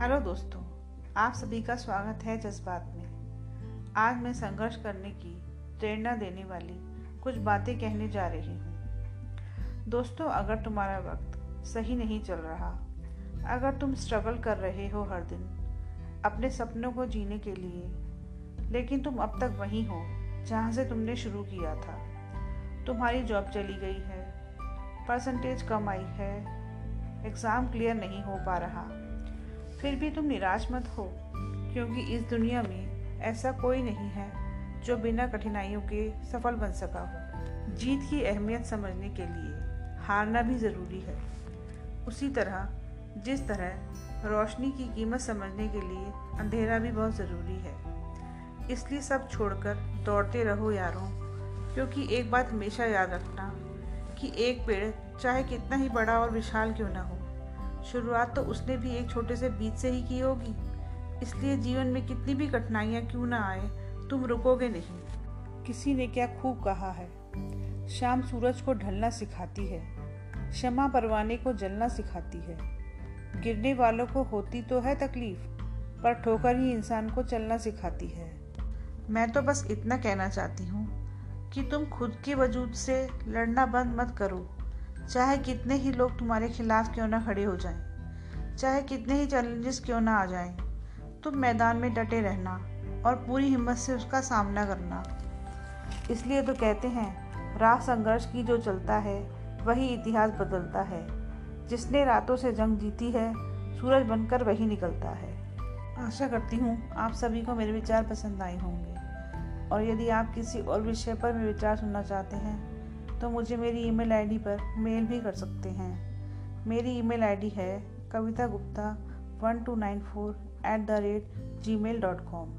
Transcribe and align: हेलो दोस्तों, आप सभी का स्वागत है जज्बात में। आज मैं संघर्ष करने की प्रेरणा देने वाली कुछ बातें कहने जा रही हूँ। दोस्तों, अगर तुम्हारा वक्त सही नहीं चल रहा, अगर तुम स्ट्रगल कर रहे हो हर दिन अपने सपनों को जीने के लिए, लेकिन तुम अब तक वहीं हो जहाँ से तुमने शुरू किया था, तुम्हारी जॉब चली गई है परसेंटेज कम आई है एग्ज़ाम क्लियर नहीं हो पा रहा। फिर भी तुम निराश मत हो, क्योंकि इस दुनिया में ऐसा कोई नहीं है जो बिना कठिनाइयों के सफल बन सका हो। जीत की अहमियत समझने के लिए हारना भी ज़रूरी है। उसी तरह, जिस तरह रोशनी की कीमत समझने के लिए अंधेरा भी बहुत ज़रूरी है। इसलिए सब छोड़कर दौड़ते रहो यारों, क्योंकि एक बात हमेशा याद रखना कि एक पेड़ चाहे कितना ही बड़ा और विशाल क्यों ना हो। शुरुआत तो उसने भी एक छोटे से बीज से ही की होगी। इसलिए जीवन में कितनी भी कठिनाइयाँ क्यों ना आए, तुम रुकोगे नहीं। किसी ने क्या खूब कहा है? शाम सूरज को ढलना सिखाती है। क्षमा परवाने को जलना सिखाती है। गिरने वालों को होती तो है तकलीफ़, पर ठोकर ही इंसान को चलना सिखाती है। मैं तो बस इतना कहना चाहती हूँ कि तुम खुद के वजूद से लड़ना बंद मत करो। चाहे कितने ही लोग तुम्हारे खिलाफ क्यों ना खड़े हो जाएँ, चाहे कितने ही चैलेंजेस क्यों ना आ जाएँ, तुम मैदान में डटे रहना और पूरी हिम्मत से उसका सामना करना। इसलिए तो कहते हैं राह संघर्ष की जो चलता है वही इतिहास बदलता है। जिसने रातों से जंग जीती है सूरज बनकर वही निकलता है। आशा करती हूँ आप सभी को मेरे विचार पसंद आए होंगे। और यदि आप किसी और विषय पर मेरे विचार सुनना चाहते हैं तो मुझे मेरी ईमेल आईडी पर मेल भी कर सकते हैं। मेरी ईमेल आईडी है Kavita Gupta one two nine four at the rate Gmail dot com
हेलो 0.00 0.18
दोस्तों, 0.20 0.62
आप 1.16 1.32
सभी 1.32 1.62
का 1.62 1.76
स्वागत 1.76 2.24
है 2.24 2.38
जज्बात 2.38 2.92
में। 2.96 3.92
आज 3.96 4.16
मैं 4.16 4.32
संघर्ष 4.32 4.76
करने 4.76 5.10
की 5.10 5.42
प्रेरणा 5.78 6.16
देने 6.16 6.44
वाली 6.44 6.74
कुछ 7.20 7.36
बातें 7.36 7.80
कहने 7.80 8.08
जा 8.08 8.26
रही 8.26 8.54
हूँ। 8.54 9.84
दोस्तों, 9.88 10.26
अगर 10.26 10.56
तुम्हारा 10.56 10.98
वक्त 10.98 11.38
सही 11.66 11.96
नहीं 11.96 12.20
चल 12.22 12.34
रहा, 12.34 12.70
अगर 13.46 13.78
तुम 13.78 13.94
स्ट्रगल 13.94 14.38
कर 14.38 14.56
रहे 14.56 14.88
हो 14.88 15.02
हर 15.02 15.22
दिन 15.22 16.22
अपने 16.24 16.50
सपनों 16.50 16.92
को 16.92 17.06
जीने 17.06 17.38
के 17.38 17.54
लिए, 17.54 17.82
लेकिन 18.70 19.02
तुम 19.02 19.16
अब 19.16 19.38
तक 19.40 19.56
वहीं 19.58 19.86
हो 19.86 20.02
जहाँ 20.44 20.72
से 20.72 20.84
तुमने 20.84 21.16
शुरू 21.16 21.42
किया 21.42 21.74
था, 21.74 21.98
तुम्हारी 22.84 23.22
जॉब 23.22 23.44
चली 23.44 23.74
गई 23.74 24.00
है 24.00 24.22
परसेंटेज 25.08 25.62
कम 25.62 25.88
आई 25.88 26.04
है 26.04 26.63
एग्ज़ाम 27.26 27.70
क्लियर 27.72 27.94
नहीं 27.94 28.22
हो 28.22 28.36
पा 28.46 28.56
रहा। 28.58 28.82
फिर 29.80 29.94
भी 29.94 30.10
तुम 30.10 30.24
निराश 30.24 30.66
मत 30.72 30.88
हो, 30.88 31.10
क्योंकि 31.72 32.00
इस 32.14 32.22
दुनिया 32.30 32.62
में 32.62 33.20
ऐसा 33.22 33.52
कोई 33.52 33.82
नहीं 33.82 34.08
है 34.10 34.28
जो 34.82 34.96
बिना 34.96 35.26
कठिनाइयों 35.26 35.80
के 35.82 36.08
सफल 36.24 36.54
बन 36.54 36.72
सका 36.72 37.00
हो। 37.02 37.76
जीत 37.76 38.00
की 38.10 38.22
अहमियत 38.24 38.64
समझने 38.66 39.08
के 39.08 39.26
लिए 39.26 39.52
हारना 40.06 40.42
भी 40.42 40.54
ज़रूरी 40.54 41.00
है। 41.00 41.16
उसी 42.06 42.28
तरह, 42.28 42.68
जिस 43.24 43.46
तरह 43.48 44.28
रोशनी 44.28 44.70
की 44.70 44.84
कीमत 44.94 45.20
समझने 45.20 45.68
के 45.68 45.80
लिए 45.80 46.12
अंधेरा 46.40 46.78
भी 46.78 46.90
बहुत 46.90 47.14
ज़रूरी 47.16 47.58
है। 47.58 47.74
इसलिए 48.70 49.00
सब 49.00 49.28
छोड़कर 49.30 49.74
दौड़ते 50.04 50.44
रहो 50.44 50.70
यारों, 50.72 51.08
क्योंकि 51.74 52.06
एक 52.16 52.30
बात 52.30 52.50
हमेशा 52.50 52.84
याद 52.84 53.12
रखना 53.12 53.52
कि 54.18 54.32
एक 54.44 54.60
पेड़ 54.66 54.90
चाहे 55.20 55.42
कितना 55.42 55.76
ही 55.76 55.88
बड़ा 55.88 56.18
और 56.18 56.30
विशाल 56.30 56.72
क्यों 56.72 56.88
ना 56.88 57.02
हो। 57.02 57.18
शुरुआत 57.84 58.36
तो 58.36 58.42
उसने 58.42 58.76
भी 58.76 58.90
एक 58.90 59.10
छोटे 59.10 59.36
से 59.36 59.50
बीज 59.50 59.74
से 59.74 59.90
ही 59.90 60.02
की 60.02 60.18
होगी। 60.18 60.54
इसलिए 61.22 61.56
जीवन 61.56 61.86
में 61.86 62.06
कितनी 62.06 62.34
भी 62.34 62.46
कठिनाइयाँ 62.46 63.02
क्यों 63.02 63.26
ना 63.26 63.48
आए, 63.48 63.68
तुम 64.10 64.24
रुकोगे 64.24 64.68
नहीं। 64.68 65.62
किसी 65.64 65.94
ने 65.94 66.06
क्या 66.06 66.26
खूब 66.26 66.64
कहा 66.64 66.90
है? 66.90 67.08
शाम 67.88 68.22
सूरज 68.22 68.60
को 68.60 68.74
ढलना 68.74 69.10
सिखाती 69.10 69.66
है। 69.66 69.82
क्षमा 70.50 70.88
परवाने 70.88 71.36
को 71.36 71.52
जलना 71.52 71.88
सिखाती 71.88 72.38
है। 72.38 72.58
गिरने 73.40 73.74
वालों 73.74 74.06
को 74.06 74.22
होती 74.22 74.62
तो 74.62 74.80
है 74.80 74.94
तकलीफ़, 74.94 75.38
पर 76.02 76.14
ठोकर 76.14 76.56
ही 76.56 76.72
इंसान 76.72 77.10
को 77.10 77.22
चलना 77.22 77.58
सिखाती 77.58 78.08
है। 78.08 78.32
मैं 79.10 79.30
तो 79.32 79.42
बस 79.42 79.66
इतना 79.70 79.96
कहना 79.96 80.28
चाहती 80.28 80.66
हूँ 80.66 80.86
कि 81.50 81.62
तुम 81.62 81.84
खुद 81.86 82.16
के 82.24 82.34
वजूद 82.34 82.72
से 82.72 83.08
लड़ना 83.28 83.66
बंद 83.66 83.96
मत 83.96 84.14
करो। 84.18 84.48
चाहे 85.10 85.38
कितने 85.38 85.74
ही 85.74 85.92
लोग 85.92 86.18
तुम्हारे 86.18 86.48
खिलाफ 86.48 86.94
क्यों 86.94 87.08
ना 87.08 87.20
खड़े 87.20 87.44
हो 87.44 87.56
जाएँ, 87.56 88.56
चाहे 88.56 88.82
कितने 88.82 89.14
ही 89.14 89.26
चैलेंजेस 89.26 89.80
क्यों 89.80 90.00
ना 90.00 90.16
आ 90.16 90.24
जाएँ, 90.26 90.56
तुम 91.24 91.36
मैदान 91.36 91.76
में 91.76 91.94
डटे 91.94 92.20
रहना 92.20 92.54
और 93.06 93.14
पूरी 93.16 93.48
हिम्मत 93.48 93.76
से 93.76 93.94
उसका 93.94 94.20
सामना 94.20 94.64
करना। 94.64 95.02
इसलिए 96.10 96.42
तो 96.42 96.54
कहते 96.54 96.88
हैं 96.88 97.58
राह 97.58 97.80
संघर्ष 97.80 98.32
की 98.32 98.42
जो 98.42 98.58
चलता 98.58 98.96
है 98.96 99.20
वही 99.62 99.88
इतिहास 99.88 100.30
बदलता 100.30 100.80
है। 100.80 101.06
जिसने 101.68 102.04
रातों 102.04 102.36
से 102.36 102.52
जंग 102.52 102.78
जीती 102.78 103.10
है 103.10 103.32
सूरज 103.78 104.06
बनकर 104.06 104.42
वही 104.42 104.66
निकलता 104.66 105.10
है। 105.10 105.32
आशा 105.98 106.28
करती 106.28 106.56
हूँ 106.56 106.90
आप 106.92 107.12
सभी 107.12 107.42
को 107.42 107.54
मेरे 107.54 107.72
विचार 107.72 108.02
पसंद 108.02 108.42
आए 108.42 108.58
होंगे। 108.58 108.94
और 109.68 109.82
यदि 109.82 110.08
आप 110.08 110.34
किसी 110.34 110.60
और 110.60 110.80
विषय 110.80 111.14
पर 111.14 111.32
मेरे 111.32 111.52
विचार 111.52 111.76
सुनना 111.76 112.02
चाहते 112.02 112.36
हैं 112.36 112.73
तो 113.24 113.30
मुझे 113.30 113.56
मेरी 113.56 113.78
ईमेल 113.78 114.12
आईडी 114.12 114.38
पर 114.38 114.56
मेल 114.78 115.04
भी 115.06 115.20
कर 115.20 115.32
सकते 115.32 115.68
हैं। 115.68 116.66
मेरी 116.66 116.90
ईमेल 116.98 117.22
आईडी 117.22 117.48
है 117.48 117.84
Kavita 118.12 118.46
Gupta 118.46 118.90
one 119.42 119.62
two 119.64 119.74
nine 119.74 120.00
four 120.00 120.34
at 120.66 120.86
the 120.86 120.90
rate 120.90 121.32
Gmail 121.76 122.00
dot 122.00 122.20
com 122.20 122.50